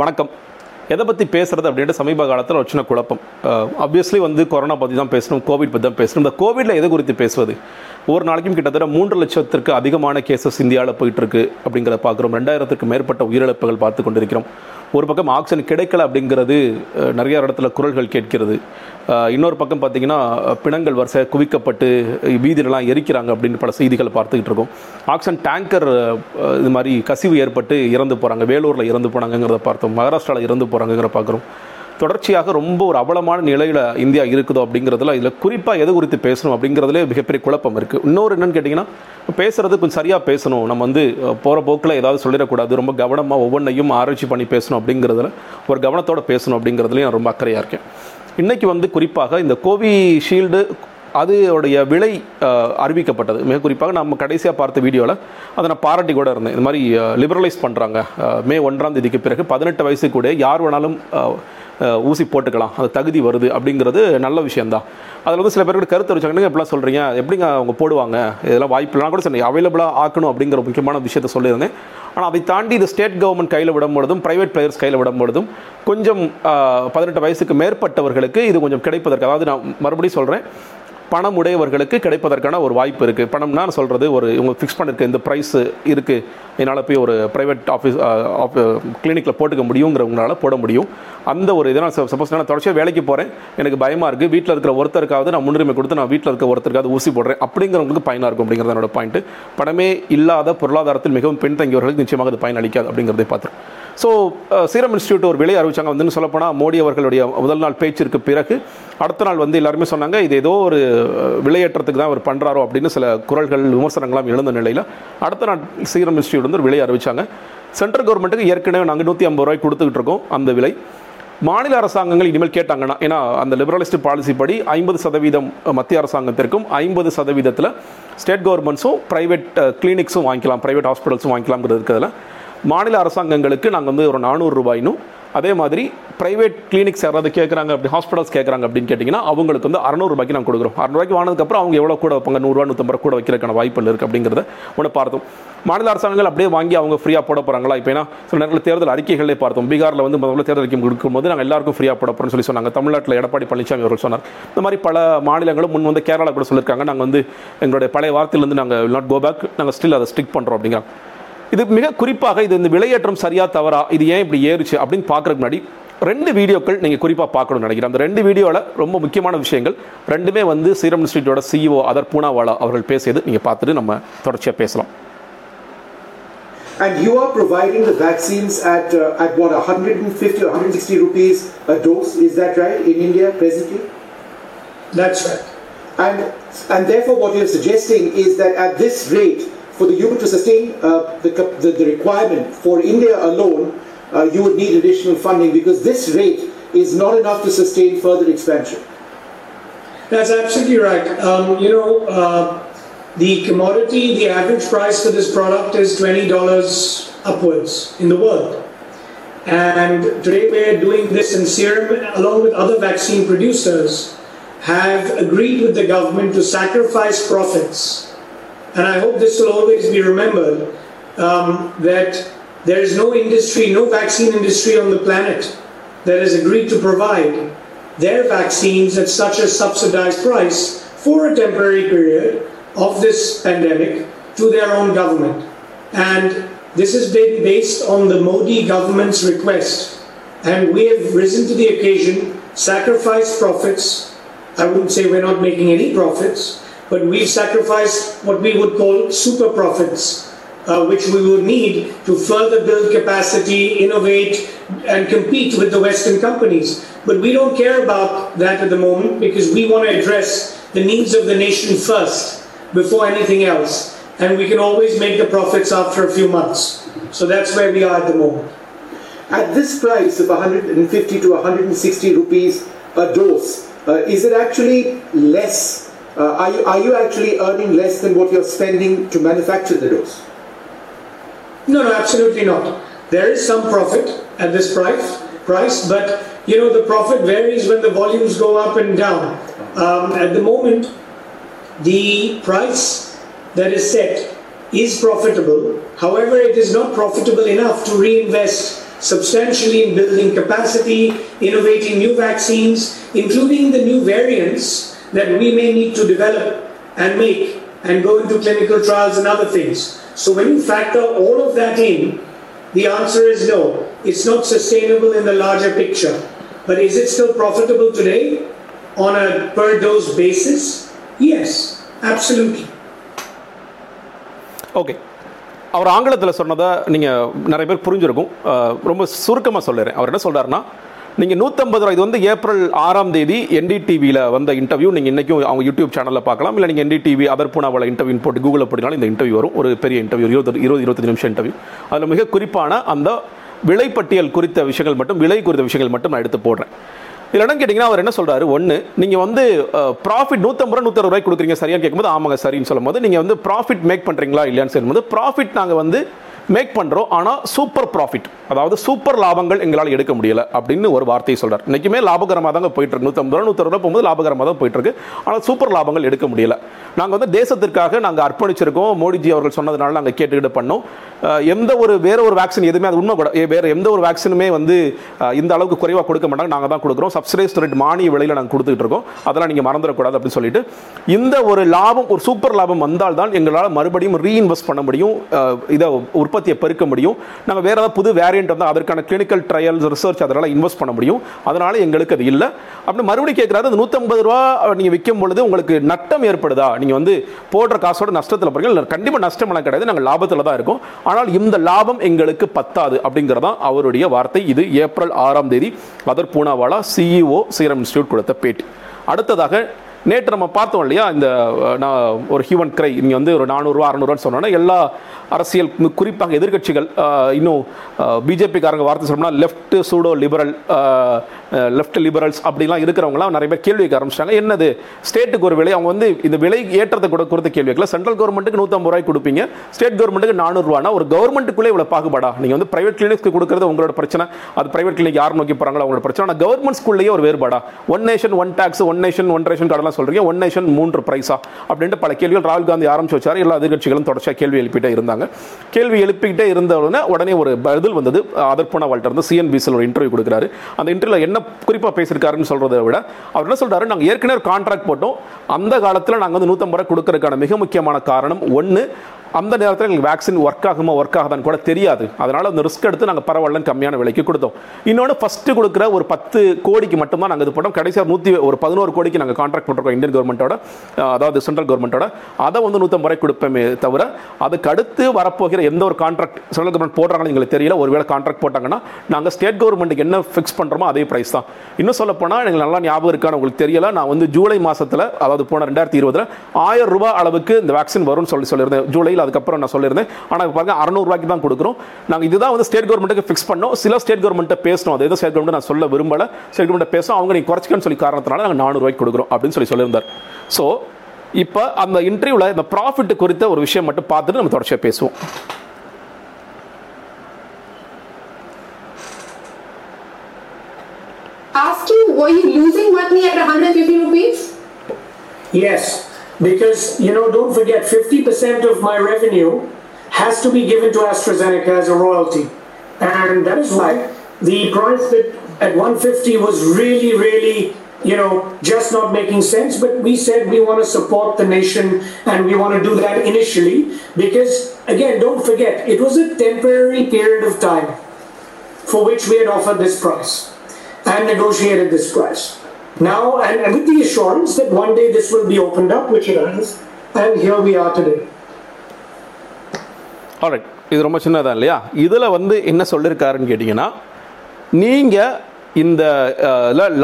[0.00, 0.28] வணக்கம்.
[0.92, 3.18] எதை பற்றி பேசுறது அப்படின்ட்டு சமீப காலத்தில் ஒரு சின்ன குழப்பம்.
[3.84, 6.22] ஆப்வியஸ்லி வந்து கொரோனா பற்றி தான் பேசணும் கோவிட் பற்றி தான் பேசணும்.
[6.24, 7.54] இந்த கோவிடில் எது குறித்து பேசுவது?
[8.12, 12.36] ஒரு நாளைக்கும் கிட்டத்தட்ட மூன்று லட்சத்திற்கு அதிகமான கேசஸ் இந்தியாவில் போயிட்டுருக்கு அப்படிங்கிறத பார்க்குறோம்.
[12.38, 14.46] ரெண்டாயிரத்துக்கு மேற்பட்ட உயிரிழப்புகள் பார்த்து கொண்டிருக்கிறோம்.
[14.96, 16.56] ஒரு பக்கம் ஆக்சிஜன் கிடைக்கல அப்படிங்கிறது
[17.18, 18.56] நிறைய இடத்துல குரல்கள் கேட்கிறது.
[19.34, 20.18] இன்னொரு பக்கம் பார்த்தீங்கன்னா
[20.64, 21.88] பிணங்கள் வரிசை குவிக்கப்பட்டு
[22.44, 24.72] வீதியிலலாம் எரிக்கிறாங்க அப்படின்னு பல செய்திகள் பார்த்துக்கிட்டு இருக்கோம்.
[25.14, 25.88] ஆக்சிஜன் டேங்கர்
[26.60, 29.96] இது மாதிரி கசிவு ஏற்பட்டு இறந்து போகிறாங்க வேலூரில் இறந்து போனாங்கங்கிறத பார்த்தோம்.
[30.00, 31.46] மகாராஷ்டிராவில் இறந்து போகிறாங்கங்கிற பார்க்குறோம்.
[32.02, 37.40] தொடர்ச்சியாக ரொம்ப ஒரு அவலமான நிலையில் இந்தியா இருக்குதோ அப்படிங்கிறதுல இதில் குறிப்பாக எது குறித்து பேசணும் அப்படிங்கிறதுலே மிகப்பெரிய
[37.46, 38.86] குழப்பம் இருக்குது இன்னொரு என்னன்னு கேட்டிங்கன்னா
[39.40, 40.64] பேசுறது கொஞ்சம் சரியாக பேசணும்.
[40.70, 41.04] நம்ம வந்து
[41.44, 42.80] போகிற போக்கில் ஏதாவது சொல்லிடக்கூடாது.
[42.80, 45.30] ரொம்ப கவனமாக ஒவ்வொன்றையும் ஆராய்ச்சி பண்ணி பேசணும் அப்படிங்கிறதுல
[45.72, 47.84] ஒரு கவனத்தோடு பேசணும் அப்படிங்கிறதுலையும் நான் ரொம்ப அக்கறையாக இருக்கேன்.
[48.42, 50.62] இன்றைக்கி வந்து குறிப்பாக இந்த கோவிஷீல்டு
[51.20, 52.12] அதோடைய விலை
[52.84, 53.40] அறிவிக்கப்பட்டது.
[53.48, 55.16] மிக குறிப்பாக நம்ம கடைசியாக பார்த்த வீடியோவில்
[55.56, 56.54] அதை நான் பாராட்டி கூட இருந்தேன்.
[56.56, 56.82] இந்த மாதிரி
[57.22, 57.98] லிபரலைஸ் பண்ணுறாங்க
[58.50, 60.96] மே ஒன்றாம் தேதிக்கு பிறகு பதினெட்டு வயசு கூட யார் வேணாலும்
[62.08, 62.74] ஊசி போட்டுக்கலாம்.
[62.78, 64.84] அது தகுதி வருது அப்படிங்கிறது நல்ல விஷயந்தான்
[65.24, 68.18] அதில் வந்து சில பேருக்கு கருத்து வச்சாங்க எப்படிலாம் சொல்கிறீங்க எப்படிங்க அவங்க போடுவாங்க?
[68.48, 71.74] இதெல்லாம் வாய்ப்பு இல்லைனா கூட சரி அவைலபிளாக ஆக்கணும் அப்படிங்கிற முக்கியமான விஷயத்த சொல்லியிருந்தேன்.
[72.14, 75.48] ஆனால் அதை தாண்டி இது ஸ்டேட் கவர்மெண்ட் கையில் விடும்பொழுதும் ப்ரைவேட் பிளேயர்ஸ் கையில் விடும் பொழுதும்
[75.88, 76.22] கொஞ்சம்
[76.96, 80.44] பதினெட்டு வயசுக்கு மேற்பட்டவர்களுக்கு இது கொஞ்சம் கிடைப்பதற்கு அதாவது நான் மறுபடியும் சொல்கிறேன்
[81.12, 85.52] பணம் உடையவர்களுக்கு கிடைப்பதற்கான ஒரு வாய்ப்பு இருக்குது பணம்னா சொல்கிறது ஒரு இவங்க ஃபிக்ஸ் பண்ணிருக்க இந்த ப்ரைஸ்
[85.92, 86.22] இருக்குது
[86.62, 87.96] என்னால் போய் ஒரு ப்ரைவேட் ஆஃபீஸ்
[89.02, 90.88] கிளினிக்கில் போட்டுக்க முடியுங்கிறவங்களால போட முடியும்.
[91.32, 93.30] அந்த ஒரு இதனால் சப்போஸ் நான் தொடர்ச்சியாக வேலைக்கு போகிறேன்
[93.62, 97.40] எனக்கு பயமாக இருக்குது வீட்டில் இருக்கிற ஒருத்தருக்காவது நான் முன்னுரிமை கொடுத்து நான் வீட்டில் இருக்க ஒருத்தருக்காவது ஊசி போடுறேன்.
[97.46, 99.22] அப்படிங்கிறவங்களுக்கு பயனாக இருக்கும் அப்படிங்கிறது என்னோட பாயிண்ட்டு
[99.60, 103.81] பணமே இல்லாத பொருளாதாரத்தில் மிகவும் பின்தங்கியவர்களுக்கு நிச்சயமாக அது பயன் அளிக்காது அப்படிங்கிறதை பார்த்துருக்கோம்.
[104.02, 104.10] ஸோ
[104.72, 105.90] சீரம் இன்ஸ்டியூட் ஒரு விலை அறிவிச்சாங்க.
[105.92, 108.54] வந்துன்னு சொல்லப்போனால் மோடி அவர்களுடைய முதல் நாள் பேச்சிற்கு பிறகு
[109.04, 110.78] அடுத்த நாள் வந்து எல்லாருமே சொன்னாங்க இது ஏதோ ஒரு
[111.46, 114.82] விலையேற்றத்துக்கு தான் அவர் பண்ணுறாரோ அப்படின்னு சில குரல்கள் விமர்சனங்கள்லாம் எழுந்த நிலையில்
[115.26, 117.24] அடுத்த நாள் சீரம் இன்ஸ்டியூட் வந்து ஒரு விலை அறிவிச்சாங்க.
[117.80, 120.72] சென்ட்ரல் கவர்மெண்ட்டுக்கு ஏற்கனவே நாங்கள் நூற்றி ஐம்பது ரூபாய் கொடுத்துக்கிட்டு இருக்கோம் அந்த விலை.
[121.48, 127.70] மாநில அரசாங்கங்கள் இனிமேல் கேட்டாங்கன்னா ஏன்னா அந்த லிபரலிஸ்ட் பாலிசி படி ஐம்பது சதவீதம் மத்திய அரசாங்கத்திற்கும் ஐம்பது சதவீதத்தில்
[128.22, 129.48] ஸ்டேட் கவர்மெண்ட்ஸும் ப்ரைவேட்
[129.82, 132.12] கிளினிக்ஸும் வாங்கிக்கலாம் ப்ரைவேட் ஹாஸ்பிட்டல்ஸும் வாங்கிக்கலாம்ங்கிறதுக்கு அதில்
[132.70, 134.98] மாநில அரசாங்கங்களுக்கு நாங்கள் வந்து ஒரு நானூறு ரூபாயினும்
[135.38, 135.82] அதே மாதிரி
[136.18, 140.74] ப்ரைவேட் கிளினிக்ஸ் யாராவது கேட்குறாங்க அப்படி ஹாஸ்பிட்டல்ஸ் கேட்குறாங்க அப்படின்னு கேட்டிங்கன்னா அவங்களுக்கு வந்து அறநூறுபாய்க்கு நாங்கள் கொடுக்குறோம்.
[140.82, 142.40] அறநூறுபாய்க்கு வாங்கினதுக்கப்புறம் அவங்க எவ்வளோ கூட வைப்பாங்க?
[142.44, 144.42] நூறுரூவா நூற்றம்பது கூட வைக்கிறதுக்கான வாய்ப்புகள் இருக்குது அப்படிங்கிறத
[144.78, 145.22] ஒன்று பார்த்தோம்.
[145.70, 149.68] மாநில அரசாங்கங்கள் அப்படியே வாங்கி அவங்க ஃப்ரீயாக போட போகிறாங்களா இப்போ ஏன்னா சில நேரத்தில் தேர்தல் அறிக்கைகளே பார்த்தோம்.
[149.72, 152.72] பீகாரில் வந்து முதல்ல தேர்தல் அறிக்கை கொடுக்கும்போது நாங்கள் எல்லாருக்கும் ஃப்ரீயாக போட போகிறோம்னு சொல்லி சொன்னாங்க.
[152.78, 154.24] தமிழ்நாட்டில் எடப்பாடி பழனிசாமி அவர்கள் சொன்னார்.
[154.52, 156.86] இந்த மாதிரி பல மாநிலங்களும் முன் வந்து கேரளா கூட சொல்லியிருக்காங்க.
[156.90, 157.22] நாங்கள் வந்து
[157.66, 160.90] எங்களுடைய பழைய வார்த்தையிலேருந்து நாங்கள் நாட் கோ பேக் நாங்கள் ஸ்டில் அதை ஸ்டிக் பண்ணுறோம் அப்படிங்கிறாங்க.
[161.54, 165.58] இது மிக குறிப்பாக இது இந்த விலையேற்றம் சரியா தவறா இது ஏன் இப்படி ஏறுச்சு அப்படின்னு பார்க்கறதுக்கு முன்னாடி
[166.08, 169.76] ரெண்டு வீடியோக்கள் நீங்கள் குறிப்பாக பார்க்கணும்னு நினைக்கிறேன் அந்த ரெண்டு வீடியோவில் ரொம்ப முக்கியமான விஷயங்கள்
[170.08, 174.90] ரெண்டுமே வந்து சீரம் இன்ஸ்டியூட்டோட சிஇஓ அதர் பூனாவாலா அவர்கள் பேசியது நீங்கள் பார்த்துட்டு நம்ம தொடர்ச்சியாக பேசலாம்
[176.78, 181.36] And you are providing the vaccines at uh, at what 150 or 160 rupees
[181.68, 182.16] a dose.
[182.18, 183.80] Is that right in India presently?
[184.92, 185.44] That's right.
[185.98, 186.18] And
[186.70, 190.74] and therefore, what you're suggesting is that at this rate, for the you to sustain
[190.82, 193.80] uh, the, the the requirement for India alone,
[194.12, 198.30] uh, you would need additional funding because this rate is not enough to sustain further
[198.30, 198.80] expansion.
[200.10, 201.08] That's absolutely right.
[201.20, 202.68] Um, you know, uh,
[203.16, 208.62] the commodity, the average price for this product is $20 upwards in the world.
[209.46, 214.16] And today we're doing this in Serum, along with other vaccine producers,
[214.60, 218.11] have agreed with the government to sacrifice profits.
[218.74, 220.74] And I hope this will always be remembered
[221.18, 222.30] um, that
[222.64, 225.56] there is no industry, no vaccine industry on the planet
[226.04, 227.54] that has agreed to provide
[227.98, 234.06] their vaccines at such a subsidized price for a temporary period of this pandemic
[234.36, 235.48] to their own government.
[235.92, 240.00] And this has been based on the Modi government's request.
[240.44, 244.16] And we have risen to the occasion, sacrificed profits.
[244.56, 246.61] I wouldn't say we're not making any profits,
[246.92, 250.30] but we've sacrificed what we would call super profits,
[250.66, 254.52] uh, which we will need to further build capacity, innovate,
[254.86, 256.84] and compete with the Western companies.
[257.06, 260.84] But we don't care about that at the moment because we want to address the
[260.84, 263.98] needs of the nation first before anything else.
[264.18, 266.90] And we can always make the profits after a few months.
[267.10, 268.52] So that's where we are at the moment.
[269.30, 275.91] At this price of 150 to 160 rupees a dose, uh, is it actually less?
[276.16, 279.88] Uh, are, you, are you actually earning less than what you're spending to manufacture the
[279.88, 280.22] dose?
[281.66, 282.82] No, no, absolutely not.
[283.10, 287.80] There is some profit at this price, price, but you know the profit varies when
[287.80, 289.38] the volumes go up and down.
[289.76, 290.90] Um, at the moment,
[291.80, 293.18] the price
[293.54, 294.36] that is set
[294.72, 295.82] is profitable.
[295.98, 301.10] However, it is not profitable enough to reinvest substantially in building capacity,
[301.40, 306.46] innovating new vaccines, including the new variants that we may need to develop
[306.96, 307.42] and make
[307.84, 309.78] and go into clinical trials and other things.
[310.14, 312.20] So when you factor all of that in,
[312.74, 313.60] the answer is no.
[314.04, 316.16] It's not sustainable in the larger picture.
[316.66, 318.48] But is it still profitable today
[318.96, 320.92] on a per dose basis?
[321.30, 321.50] Yes,
[322.02, 322.66] absolutely.
[324.74, 324.96] Okay.
[325.76, 328.30] அவர் ஆங்கிலத்தில் சொன்னதை நீங்கள் நிறைய பேர் புரிஞ்சிருக்கும்
[328.90, 330.60] ரொம்ப சுருக்கமாக சொல்லுறேன் அவர் என்ன சொல்கிறாருன்னா
[331.20, 335.92] நீங்கள் நூற்றம்பது ரூபா இது வந்து ஏப்ரல் ஆறாம் தேதி என்டிடிவியில் வந்த இன்டர்வியூ நீங்கள் இன்றைக்கும் அவங்க யூடியூப்
[335.96, 336.54] சேனலில் பார்க்கலாம்.
[336.56, 339.54] இல்லை நீங்கள் என்டிடிவி அதர் பூனாவில் இன்டர்வியூ போட்டு கூகுளில் போட்டினாலும் இந்த இன்டர்வியூ வரும்.
[339.60, 341.54] ஒரு பெரிய இன்டர்வியூ இருபது இருபது இருபத்தஞ்சு நிமிஷம் இன்டர்வியூ
[341.90, 343.10] அதில் மிக குறிப்பான அந்த
[343.70, 346.72] விலைப்பட்டியல் குறித்த விஷயங்கள் மட்டும் விலை குறித்த விஷயங்கள் மட்டும் நான் எடுத்து போடுறேன்.
[347.32, 349.42] இதில் இடம் கேட்டிங்கன்னா அவர் என்ன சொல்கிறாரு ஒன்று நீங்கள் வந்து
[350.06, 354.04] ப்ராஃபிட் நூற்றம்பது ரூபா நூற்றறுபது ரூபாய் கொடுக்குறீங்க சரியான்னு கேட்கும்போது ஆமாங்க சரின்னு சொல்லும்போது நீங்கள் வந்து ப்ராஃபிட் மேக்
[354.08, 356.00] பண்ணுறீங்களா இல்லையான்னு சொல்லும்போது ப்ராஃபிட் நாங்கள் வந்து
[356.54, 361.62] மேக் பண்ணுறோம் ஆனால் சூப்பர் ப்ராஃபிட் அதாவது சூப்பர் லாபங்கள் எங்களால் எடுக்க முடியல அப்படின்னு ஒரு வார்த்தையை சொல்கிறார்
[361.68, 364.92] இன்னைக்குமே லாபகரமாக தாங்க போயிட்டு இருக்கு நூற்றம்பது ரூபா நூற்றி ரூபா போகும்போது லாபகரமாக தான் போயிட்டு இருக்கு
[365.26, 366.54] ஆனால் சூப்பர் லாபங்கள் எடுக்க முடியல.
[366.98, 368.90] நாங்கள் வந்து தேசத்திற்காக நாங்கள் அர்ப்பணிச்சிருக்கோம்.
[369.02, 370.82] மோடிஜி அவர்கள் சொன்னதுனால நாங்கள் கேட்டுக்கிட்டு பண்ணோம்.
[371.54, 374.76] எந்த ஒரு வேற ஒரு வேக்சின் எதுவுமே அது உண்மை கூட வேறு எந்த ஒரு வேக்சினுமே வந்து
[375.40, 376.52] இந்த அளவுக்கு குறைவாக கொடுக்க மாட்டாங்க.
[376.56, 377.14] நாங்கள் தான் கொடுக்குறோம்.
[377.18, 379.06] சப்சிடைஸ் ரேட் மானிய விலையில் நாங்கள் கொடுத்துட்டு இருக்கோம்.
[379.30, 380.62] அதெல்லாம் நீங்கள் மறந்துடக்கூடாது அப்படின்னு சொல்லிட்டு
[381.18, 385.16] இந்த ஒரு லாபம் ஒரு சூப்பர் லாபம் வந்தால் தான் எங்களால் மறுபடியும் ரீஇன்வெஸ்ட் பண்ண முடியும்.
[385.78, 385.88] இதை
[386.22, 387.16] இதை உற்பத்தியை பெருக்க முடியும்.
[387.46, 391.20] நாங்கள் வேறு ஏதாவது புது வேரியண்ட் வந்து அதற்கான கிளினிக்கல் ட்ரையல்ஸ் ரிசர்ச் அதனால் இன்வெஸ்ட் பண்ண முடியும்.
[391.50, 392.48] அதனால் எங்களுக்கு அது இல்லை.
[392.86, 394.38] அப்படி மறுபடியும் கேட்குறாரு அந்த நூற்றம்பது ரூபா
[394.78, 396.68] நீங்கள் விற்கும் பொழுது உங்களுக்கு நட்டம் ஏற்படுதா?
[396.82, 397.14] நீங்கள் வந்து
[397.54, 398.86] போடுற காசோட நஷ்டத்தில் போறீங்க.
[398.94, 399.88] கண்டிப்பாக நஷ்டமெல்லாம் கிடையாது.
[399.90, 400.80] நாங்கள் லாபத்தில் தான் இருக்கோம்.
[401.10, 404.42] ஆனால் இந்த லாபம் எங்களுக்கு பத்தாது அப்படிங்கிறதான் அவருடைய வார்த்தை.
[404.54, 405.70] இது ஏப்ரல் ஆறாம் தேதி.
[406.12, 408.66] Adar Poonawalla CEO Serum Institute கொடுத்த பேட்டி.
[409.12, 409.64] அடுத்ததாக
[410.10, 411.04] நேற்று நம்ம பார்த்தோம் இல்லையா?
[411.16, 411.26] இந்த
[411.82, 411.98] நான்
[412.34, 414.78] ஒரு ஹியூமன் கிரை நீங்கள் வந்து ஒரு நானூறுரூவா அறநூறுவான்னு சொன்னோன்னா எல்லா
[415.36, 415.68] அரசியல்
[415.98, 416.86] குறிப்பாக எதிர்க்கட்சிகள்
[417.38, 417.60] இன்னும்
[418.28, 420.52] பிஜேபிக்காரங்க வார்த்தை சொன்னால் left pseudo liberal
[421.78, 424.34] left liberals அப்படிலாம் இருக்கிறவங்களாம் நிறைய பேர் கேள்வி கேட்க ஆரம்பிச்சிட்டாங்க.
[424.40, 424.68] என்னது?
[425.08, 427.88] ஸ்டேட்டுக்கு ஒரு விலை அவங்க வந்து இந்த விலை ஏற்றத்தை கூட கொடுத்த கேள்வி கேட்கல.
[427.94, 429.44] சென்ட்ரல் கவர்மெண்ட்டுக்கு நூற்றம்பது ரூபாய் கொடுப்பீங்க.
[429.76, 432.32] ஸ்டேட் கவர்மெண்ட்டுக்கு நானூறுரூவானா ஒரு கவர்மெண்ட்டுக்குள்ளே இவ்வளோ பாகுபாடா?
[432.42, 434.26] நீங்கள் வந்து பிரைவேட் கிளினிக்ஸ்க்கு கொடுக்குறது உங்களோட பிரச்சனை.
[434.58, 436.26] அது பிரைவேட் கிளினிக் யார் நோக்கி போகிறாங்களோ அவங்களோட பிரச்சனை.
[436.26, 437.60] ஆனால் கவர்மெண்ட் ஸ்கூல்லேயே ஒரு வேறுபாடா?
[437.96, 441.36] One nation one tax one nation one ration கார்டெல்லாம் சொல்கிறீங்க ஒன் நேஷன் மூன்று பிரைஸா
[441.70, 443.40] அப்படின்ட்டு பல கேள்விகள் ராகுல் காந்தி ஆரம்பிச்சு வச்சார்.
[443.44, 445.26] எல்லா எதிர்கட்சிகளும் தொடர்ச்சியாக கேள்வி எழுப்பிட்டே இருந்தாங்க.
[445.76, 448.20] கேள்வி எழுப்பிக்கிட்டே இருந்த உடனே உடனே ஒரு பதில் வந்தது.
[448.50, 450.48] அதர்போனா வால்ட்ட இருந்து சிஎன்பிசியில் ஒரு இன்டர்வியூ கொடுக்குறாரு.
[450.80, 452.98] அந்த இன்டர்வியூவில் என்ன குறிப்பாக பேசியிருக்காருன்னு சொல்றதை விட
[453.32, 455.16] அவர் என்ன சொல்கிறாரு நாங்கள் ஏற்கனவே ஒரு கான்ட்ராக்ட் போட்டோம்.
[455.56, 458.84] அந்த காலத்தில் நாங்கள் வந்து நூற்றம்பது ரூபா கொடுக்கறதுக்கான மிக முக்கியமான காரணம் ஒன்று
[459.40, 462.04] அந்த நேரத்தில் எங்களுக்கு வேக்சின் ஒர்க் ஆகுமா ஒர்க் ஆகாதான் கூட தெரியாது.
[462.22, 464.54] அதனால் அந்த ரிஸ்க் எடுத்து நாங்கள் பரவாயில்லன்னு கம்மியான விலைக்கு கொடுத்தோம்.
[464.90, 469.22] இன்னொன்று ஃபஸ்ட்டு கொடுக்குற ஒரு பத்து கோடிக்கு மட்டும்தான் நாங்கள் இது போட்டோம் கடைசியாக நூற்றி ஒரு பதினோரு கோடிக்கு
[469.22, 470.56] நாங்கள் கான்ட்ராக்ட் பண்ணுறோம் இந்தியன் கவர்மெண்ட்டோட
[471.14, 472.08] அதாவது சென்ட்ரல் கவர்மெண்ட்டோட
[472.46, 474.02] அதை வந்து நூற்றம்பது ரூபாய் கொடுப்போமே தவிர
[474.46, 477.76] அதுக்கு அடுத்து வரப்போகிற எந்த ஒரு கான்ட்ராக்ட் சென்ட்ரல் கவர்மெண்ட் போடுறாங்கன்னு எங்களுக்கு தெரியல.
[477.84, 478.80] ஒருவேளை கான்ட்ராக்ட் போட்டாங்கன்னா
[479.14, 481.48] நாங்கள் ஸ்டேட் கவர்மெண்ட்டுக்கு என்ன ஃபிக்ஸ் பண்ணுறோமோ அதே ப்ரைஸ் தான்.
[481.80, 483.90] இன்னும் சொல்லப்போனால் எங்களுக்கு நல்லா ஞாபகம் இருக்கான்னு உங்களுக்கு தெரியல.
[484.00, 486.24] நான் வந்து ஜூலை மாதத்தில் அதாவது போன ரெண்டாயிரத்தி இருபதுல
[486.68, 488.86] ஆயிரம் ரூபாய் அளவுக்கு இந்த வேக்சின் வரும்னு சொல்லி சொல்லியிருந்தேன்.
[488.94, 490.08] ஜூலையில் அதுக்கப்புறம் நான் சொல்லியிருந்தேன்.
[490.32, 491.76] ஆனால் பாருங்க அறநூறுவாய்க்கு தான் கொடுக்குறோம்.
[492.10, 493.74] நாங்கள் இதுதான் வந்து ஸ்டேட் கவர்மெண்ட்டுக்கு ஃபிக்ஸ் பண்ணோம்.
[493.84, 496.26] சில ஸ்டேட் கவர்மெண்ட்டை பேசணும் அது எதுவும் ஸ்டேட் கவர்மெண்ட் நான் சொல்ல விரும்பல.
[496.54, 500.08] ஸ்டேட் கவர்மெண்ட் பேசணும் அவங்க நீ குறைச்சிக்கன்னு சொல்லி காரணத்தினால நாங்கள் நானூறுவாய்க்கு கொடுக்குறோம் அப்படின்னு சொல்லி சொல்லியிருந்தார்.
[500.58, 500.66] ஸோ
[501.44, 505.16] இப்போ அந்த இன்டர்வியூவில் இந்த ப்ராஃபிட் குறித்த ஒரு விஷயம் மட்டும் பார்த்துட்டு நம்ம தொடர்ச்சியாக பேசுவோம்.
[511.62, 514.38] Asked you, were you losing money at 150 rupees?
[515.64, 515.82] Yes,
[516.42, 519.68] because you know, don't forget, 50% of my revenue
[520.10, 522.48] has to be given to AstraZeneca as a royalty,
[523.00, 528.92] and that is why the price that at 150 was really, really, you know, just
[528.92, 529.80] not making sense.
[529.80, 533.24] But we said we want to support the nation, and we want to do that
[533.24, 537.94] initially because, again, don't forget, it was a temporary period of time
[538.84, 540.52] for which we had offered this price
[541.06, 542.61] and negotiated this price.
[543.00, 546.28] Now, and, and with the assurance that one day this will be opened up, which
[546.28, 546.78] it has,
[547.14, 548.18] and here we are today.
[550.44, 551.76] Alright இது ரொம்ப சின்னதாக இல்லையா?
[552.04, 553.86] இதில் வந்து என்ன சொல்லியிருக்காருன்னு கேட்டிங்கன்னா
[554.82, 555.50] நீங்கள்
[555.82, 556.02] இந்த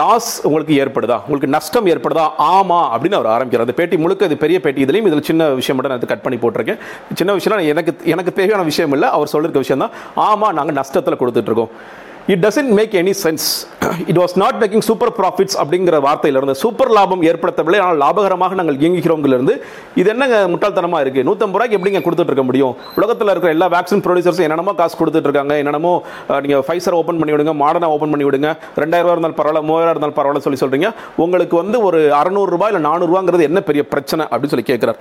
[0.00, 1.16] லாஸ் உங்களுக்கு ஏற்படுதா?
[1.26, 2.24] உங்களுக்கு நஷ்டம் ஏற்படுதா?
[2.54, 3.66] ஆமா அப்படின்னு அவர் ஆரம்பிக்கிறார்.
[3.66, 4.84] அந்த பேட்டி முழுக்க இது பெரிய பேட்டி.
[4.86, 6.82] இதுலையும் இதில் சின்ன விஷயம் மட்டும் நான் கட் பண்ணி போட்டிருக்கேன்.
[7.20, 9.08] சின்ன விஷயம் எனக்கு எனக்கு தேவையான விஷயம் இல்லை.
[9.16, 9.96] அவர் சொல்லியிருக்க விஷயம் தான்
[10.28, 11.72] ஆமா நாங்கள் நஷ்டத்தில் கொடுத்துட்ருக்கோம்
[12.28, 13.44] it doesn't make any sense
[14.10, 19.54] it was not making super profits அப்படிங்கிற வார்த்தையிலிருந்து சூப்பர் லாபம் ஏற்படுத்தவில்லை ஆனால் லாபகரமாக நாங்கள் இயங்குகிறோங்கிலிருந்து
[19.96, 22.74] இது என்னங்க முட்டாள்தனமாக இருக்குது நூற்றம்பது ரூபாய்க்கு எப்படிங்க கொடுத்துட்டு இருக்க முடியும்?
[22.96, 25.92] உலகத்தில் இருக்கிற எல்லா வேக்சின் ப்ரொடியூசர்ஸும் என்னென்னமோ காசு கொடுத்துட்டு இருக்காங்க என்னென்னமோ
[26.44, 28.50] நீங்கள் ஃபைசர் ஓப்பன் பண்ணி விடுங்க மாடர்னா ஓப்பன் பண்ணி விடுங்க
[28.82, 33.48] ரெண்டாயிரம் ரூபா இருந்தாலும் பரவாயில்ல மூவாயிரம் இருந்தாலும் பரவாயில்ல சொல்லி சொல்கிறீங்க உங்களுக்கு வந்து ஒரு அறநூறுரூபா இல்லை நானூறுரூவாங்கிறது
[33.48, 35.00] என்ன பெரிய பிரச்சனை அப்படின்னு சொல்லி கேட்குறாரு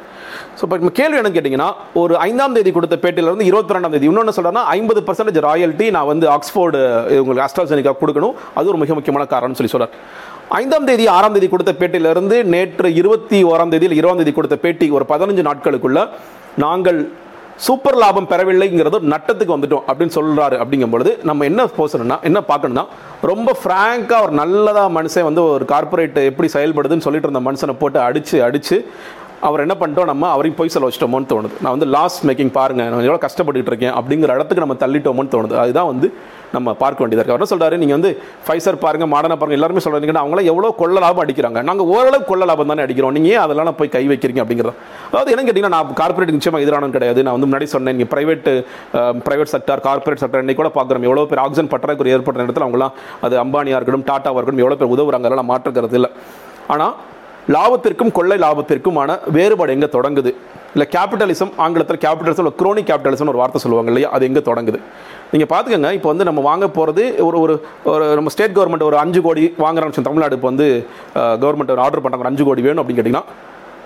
[0.55, 4.65] ஸோ இப்போ கேள்வி என்னன்னு கேட்டிங்கன்னா ஒரு ஐந்தாம் தேதி கொடுத்த பேட்டியிலிருந்து இருபத்தி ரெண்டாம் தேதி இன்னொன்று சொல்கிறேன்னா
[4.77, 6.81] ஐம்பது பர்சன்டேஜ் ராயல்ட்டி நான் வந்து ஆக்ஸ்போர்டு
[7.23, 8.35] உங்களுக்கு அஸ்ட்ராசெனிக்கா கொடுக்கணும்.
[8.59, 9.93] அது ஒரு மிக முக்கியமான காரணம்னு சொல்லி சொல்கிறார்
[10.61, 15.05] ஐந்தாம் தேதி ஆறாம் தேதி கொடுத்த பேட்டியிலிருந்து நேற்று இருபத்தி ஓராம் தேதியில் இருபதாம் தேதி கொடுத்த பேட்டி ஒரு
[15.13, 16.01] பதினஞ்சு நாட்களுக்குள்ள
[16.63, 16.99] நாங்கள்
[17.65, 22.83] சூப்பர் லாபம் பெறவில்லைங்கிறது நட்டத்துக்கு வந்துட்டோம் அப்படின்னு சொல்கிறாரு அப்படிங்கும் பொழுது நம்ம என்ன போசணும்னா என்ன பார்க்கணும்னா
[23.21, 28.37] ரொம்ப ஃப்ராங்காக ஒரு நல்லதாக மனுஷன் வந்து ஒரு கார்பரேட் எப்படி செயல்படுதுன்னு சொல்லிட்டு இருந்த மனுஷனை போட்டு அடித்து
[28.43, 28.77] அடித்து
[29.47, 31.55] அவர் என்ன பண்ணிட்டோம் நம்ம அவரையும் போய் சொல்ல வச்சிட்டோமோன்னு தோணுது.
[31.63, 35.55] நான் வந்து லாஸ் மேக்கிங் பாருங்க நான் எவ்வளோ கஷ்டப்பட்டுட்டு இருக்கேன் அப்படிங்கிற இடத்துக்கு நம்ம தள்ளிட்டோமோன்னு தோணுது.
[35.63, 36.07] அதுதான் வந்து
[36.55, 38.11] நம்ம பார்க்க வேண்டியதாக இருக்குது அவர் என்ன நீங்கள் நீங்க வந்து
[38.45, 41.59] ஃபைசர் பாருங்கள் மாடனை பாருங்கள் எல்லாருமே சொல்கிறீங்கன்னா அவங்கள எவ்வளோ கொள்ள லாபம் அடிக்கிறாங்க.
[41.69, 43.13] நாங்கள் ஓரளவு கொள்ள லாபம் தானே அடிக்கிறோம்.
[43.17, 44.75] நீங்கள் ஏன் அதெல்லாம் போய் கை வைக்கிறீங்க அப்படிங்கிறது?
[45.09, 47.19] அதாவது என்ன கேட்டிங்கன்னா நான் கார்ப்பரேட் நிச்சயமாக எதிரானு கிடையாது.
[47.27, 48.49] நான் வந்து முன்னாடி சொன்னேன் நீங்கள் private
[49.27, 51.07] private sector corporate sector இன்னைக்கு கூட பார்க்குறோம்.
[51.09, 52.95] எவ்வளோ பேர் ஆக்சிஜன் பற்றாக்குறை ஏற்பட்ட இடத்துல அவங்களாம்
[53.27, 56.11] அது அம்பானியாக இருக்கட்டும் டாட்டாவாக இருக்கட்டும் எவ்வளோ பேர் உதவுறாங்க அதெல்லாம் மாற்றுக்கிறது இல்லை.
[56.75, 56.95] ஆனால்
[57.55, 60.31] லாபத்திற்கும் கொள்ளை லாபத்திற்குமான வேறுபாடு எங்கே தொடங்குது?
[60.73, 64.09] இல்லை கேபிட்டலிசம் ஆங்கிலத்தில் கேபிட்டலிசம் குரோனி கேபிட்டலிசம் ஒரு வார்த்தை சொல்லுவாங்க இல்லையா?
[64.15, 64.79] அது எங்கே தொடங்குது?
[65.31, 67.53] நீங்கள் பார்த்துக்கோங்க இப்போ வந்து நம்ம வாங்க போகிறது ஒரு ஒரு
[67.93, 70.67] ஒரு நம்ம ஸ்டேட் கவர்மெண்ட் ஒரு அஞ்சு கோடி வாங்குறோம் தமிழ்நாடு இப்போ வந்து
[71.43, 73.25] கவர்மெண்ட் ஒரு ஆர்டர் பண்ணுறாங்க ஒரு அஞ்சு கோடி வேணும் அப்படின்னு கேட்டிங்கன்னா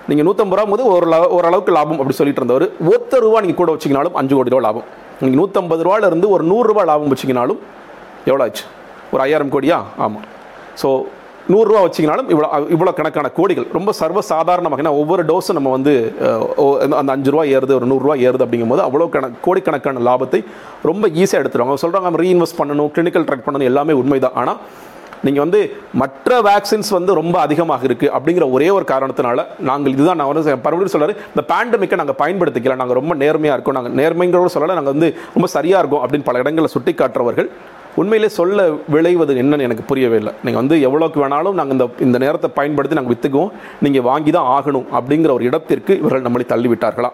[0.10, 4.16] நீங்கள் நூற்றம்பது ரூபா போது ஒரு ஓரளவுக்கு லாபம் அப்படி சொல்லிட்டு இருந்தவர் ஒத்த ரூபா நீங்கள் கூட வச்சிங்கனாலும்
[4.22, 4.88] அஞ்சு கோடி ரூபா லாபம்.
[5.22, 7.60] நீங்கள் நூற்றம்பது ரூபாயிலிருந்து ஒரு நூறுரூவா லாபம் வச்சிங்கனாலும்
[8.30, 8.64] எவ்வளோ ஆச்சு?
[9.14, 9.78] ஒரு ஐயாயிரம் கோடியா?
[10.06, 10.26] ஆமாம்
[10.82, 10.90] ஸோ
[11.52, 13.68] நூறுரூவா வச்சிங்கனாலும் இவ்வளோ இவ்வளோ கணக்கான கோடிகள்.
[13.74, 15.94] ரொம்ப சர்வசாதாரணமாக ஏன்னா ஒவ்வொரு டோஸும் நம்ம வந்து
[16.56, 20.40] ஓ- அந்த அஞ்சு ரூபா ஏறுது ஒரு நூறுரூவா ஏறுது அப்படிங்கும்போது அவ்வளோ கணக்கு கோடிக்கணக்கான லாபத்தை
[20.84, 21.68] ரொம்ப ஈஸியாக எடுத்துருவாங்க.
[21.68, 24.34] அவங்க சொல்கிறாங்க நம்ம ரீஇன்வெஸ்ட் பண்ணணும் கிளினிக்கல் ட்ராக் பண்ணணும் எல்லாமே உண்மைதான்.
[24.34, 24.60] ஆனால்
[25.24, 25.60] நீங்கள் வந்து
[25.94, 30.94] மற்ற வேக்சின்ஸ் வந்து ரொம்ப அதிகமாக இருக்குது அப்படிங்கிற ஒரே ஒரு காரணத்தினால நாங்கள் இதுதான் நான் வந்து பரவலும்
[30.94, 33.78] சொல்கிறார் இந்த பேண்டமிக்கை நாங்கள் பயன்படுத்திக்கலாம் நாங்கள் ரொம்ப நேர்மையாக இருக்கோம்.
[33.80, 37.50] நாங்கள் நேர்மைங்கிறோட சொல்லலை நாங்கள் வந்து ரொம்ப சரியாக இருக்கோம் அப்படின்னு பல இடங்களில் சுட்டி காட்டுறவர்கள்
[37.96, 40.34] உண்மையிலே சொல்ல விளைவது என்னன்னு எனக்கு புரியவே இல்லை.
[40.44, 43.52] நீங்கள் வந்து எவ்வளோக்கு வேணாலும் நாங்கள் இந்த இந்த நேரத்தை பயன்படுத்தி நாங்கள் விற்றுக்குவோம்
[43.86, 47.12] நீங்கள் வாங்கி தான் ஆகணும் அப்படிங்கிற ஒரு இடத்திற்கு இவர்கள் நம்மளை தள்ளிவிட்டார்களா?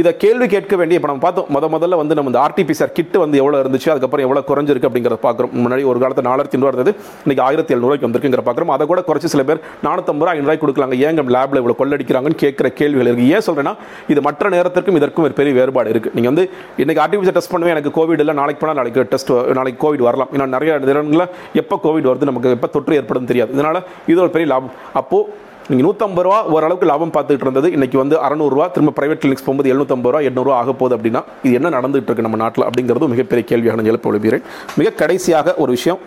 [0.00, 3.36] இதை கேள்வி கேட்க வேண்டிய இப்போ நம்ம பார்த்தோம் முத முதல்ல வந்து நம்ம இந்த ஆர்டிபிசிஆர் கிட் வந்து
[3.40, 5.52] எவ்வளோ இருந்துச்சு அதுக்கப்புறம் எவ்வளோ குறைஞ்சிருக்கு அப்படிங்கிறத பார்க்குறோம்.
[5.64, 6.92] முன்னாடி ஒரு காலத்தில் நாலாயிரத்தி ஐநூறு இருந்தது
[7.24, 8.72] இன்னைக்கு ஆயிரத்தி எழுநூறுக்கு வந்திருக்குங்கிற பார்க்குறோம்.
[8.76, 10.96] அதை கூட குறைச்சி சில பேர் நானூற்றம்பது ரூபா ஐநூறுவாய் கொடுக்கலாங்க.
[11.08, 13.74] ஏங்க லேபில் இவ்வளோ கொள்ளடிக்கிறாங்கன்னு கேட்குற கேள்விகள் இருக்குது ஏன் சொல்கிறேன்னா
[14.14, 16.46] இது மற்ற நேரத்திற்கும் இதற்கும் ஒரு பெரிய வேறுபாடு இருக்குது நீங்கள் வந்து
[16.84, 20.32] இன்னைக்கு ஆர்டிபிசிஆர் டெஸ்ட் பண்ணுவேன் எனக்கு கோவிட் இல்லை நாளைக்கு போனால் நாளைக்கு டெஸ்ட் நாளைக்கு கோவிட் வரலாம்.
[20.36, 21.28] இன்னும் நிறைய நேரங்களில்
[21.62, 23.52] எப்போ கோவிட் வருது நமக்கு எப்போ தொற்று ஏற்படும் தெரியாது.
[23.58, 23.82] இதனால்
[24.12, 24.74] இது ஒரு பெரிய லாபம்.
[25.02, 27.68] அப்போது நீங்கள் நூற்றம்பது ரூபா ஓரளவுக்கு லாபம் பார்த்துட்டு இருந்தது.
[27.76, 31.70] இன்றைக்கி வந்து அறநூறுவா திரும்ப பிரைவேட் கிளினிக்ஸ் போகும்போது எழுநூத்தம்பது ரூபா எண்ணூறு ஆக போகுது அப்படின்னா இது என்ன
[31.76, 34.42] நடந்துகிட்டு இருக்கு நம்ம நாட்டில் அப்படிங்கிறது மிகப்பெரிய கேள்வியாக நான் எழுப்ப விரும்புகிறேன்
[34.80, 36.00] மிக கடைசியாக ஒரு விஷயம்.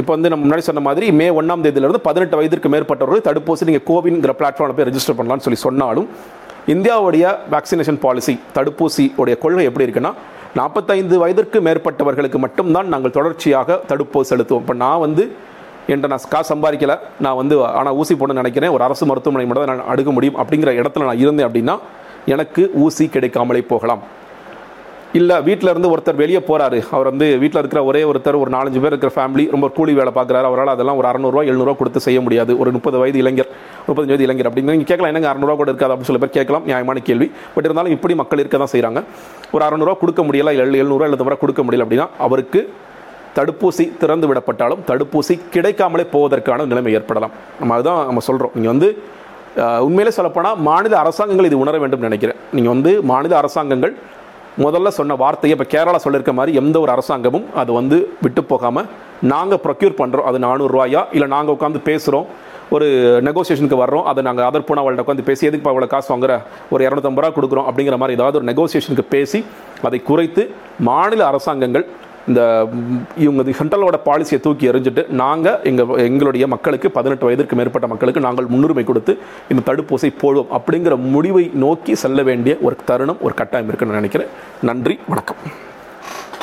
[0.00, 4.34] இப்போ வந்து நம்ம முன்னாடி சொன்ன மாதிரி மே ஒன்றாம் தேதியிலிருந்து பதினெட்டு வயதிற்கு மேற்பட்டவர்கள் தடுப்பூசி நீங்கள் கோவின்ங்கிற
[4.40, 6.08] பிளாட்ஃபார்மில் போய் ரெஜிஸ்டர் பண்ணலாம்னு சொல்லி சொன்னாலும்
[6.74, 10.14] இந்தியாவுடைய வேக்சினேஷன் பாலிசி தடுப்பூசி உடைய கொள்கை எப்படி இருக்குன்னா
[10.58, 14.64] நாற்பத்தைந்து வயதிற்கு மேற்பட்டவர்களுக்கு மட்டும்தான் நாங்கள் தொடர்ச்சியாக தடுப்பூசி செலுத்துவோம்.
[14.64, 15.24] இப்போ நான் வந்து
[15.90, 16.96] என்கிட்ட நான் காசு சம்பாதிக்கல.
[17.26, 18.74] நான் வந்து ஆனால் ஊசி போட நினைக்கிறேன்.
[18.76, 20.38] ஒரு அரசு மருத்துவமனை மட்டும் தான் நான் அடுக்க முடியும்.
[20.44, 21.76] அப்படிங்கிற இடத்துல நான் இருந்தேன் அப்படின்னா
[22.34, 24.02] எனக்கு ஊசி கிடைக்காமலே போகலாம்.
[25.18, 28.92] இல்லை வீட்டில் இருந்து ஒருத்தர் வெளியே போகிறாரு அவர் வந்து வீட்டில் இருக்கிற ஒரே ஒருத்தர் ஒரு நாலஞ்சு பேர்
[28.92, 30.46] இருக்கிற ஃபேமிலி ரொம்ப கூலி வேலை பார்க்குறாரு.
[30.50, 32.52] அவரால் அதெல்லாம் ஒரு அறநூறுவா எழுநூறுவா கொடுத்து செய்ய முடியாது.
[32.62, 33.50] ஒரு முப்பது வயது இளைஞர்
[33.86, 36.64] முப்பத்தஞ்சு வயது இளைஞர் அப்படின்னு நீங்கள் கேட்கலாம் என்னங்க அறநூறுவா கூட இருக்காது அப்படின்னு சில பேர் கேட்கலாம்.
[36.70, 37.28] நியாயமான கேள்வி.
[37.54, 39.02] பட் இருந்தாலும் இப்படி மக்கள் இருக்க தான் செய்கிறாங்க
[39.54, 42.62] ஒரு அறநூறுவா கொடுக்க முடியல எழு எழுநூறுவா எழுநூறுவா கொடுக்க முடியல அப்படின்னா அவருக்கு
[43.38, 47.34] தடுப்பூசி திறந்து விடப்பட்டாலும் தடுப்பூசி கிடைக்காமலே போவதற்கான நிலைமை ஏற்படலாம்.
[47.60, 48.90] நம்ம அதுதான் நம்ம சொல்கிறோம் நீங்கள் வந்து
[49.86, 52.40] உண்மையிலே சொல்லப்போனால் மாநில அரசாங்கங்கள் இது உணர வேண்டும் நினைக்கிறேன்.
[52.56, 53.94] நீங்கள் வந்து மாநில அரசாங்கங்கள்
[54.64, 58.88] முதல்ல சொன்ன வார்த்தையை இப்போ கேரளா சொல்லியிருக்க மாதிரி எந்த ஒரு அரசாங்கமும் அது வந்து விட்டு போகாமல்
[59.32, 62.26] நாங்கள் ப்ரொக்யூர் பண்ணுறோம் அது நானூறுரூவாயா இல்லை நாங்கள் உட்காந்து பேசுகிறோம்
[62.76, 62.86] ஒரு
[63.28, 64.04] நெகோசியேஷனுக்கு வர்றோம்.
[64.10, 66.34] அதை நாங்கள் அதர் போனால் அவள்கிட்ட உட்காந்து பேசி எதுக்கு அவ்வளோ காசு வாங்குற?
[66.72, 67.66] ஒரு இரநூத்தம்பது ரூபா கொடுக்குறோம்.
[67.70, 69.40] அப்படிங்கிற மாதிரி ஏதாவது ஒரு நெகோசியேஷனுக்கு பேசி
[69.88, 70.44] அதை குறைத்து
[70.90, 71.86] மாநில அரசாங்கங்கள்
[72.28, 72.68] இந்த
[73.16, 78.84] இவங்க சென்ட்ரலோட பாலிசியை தூக்கி எறிஞ்சிட்டு நாங்கள் எங்கள் எங்களுடைய மக்களுக்கு பதினெட்டு வயதிற்கு மேற்பட்ட மக்களுக்கு நாங்கள் முன்னுரிமை
[78.84, 84.30] கொடுத்து இந்த தடுப்பூசி போடுவோம் அப்படிங்கிற முடிவை நோக்கி செல்ல வேண்டிய ஒரு தருணம் ஒரு கட்டாயம் இருக்குன்னு நினைக்கிறேன்.
[84.62, 85.69] நன்றி வணக்கம்.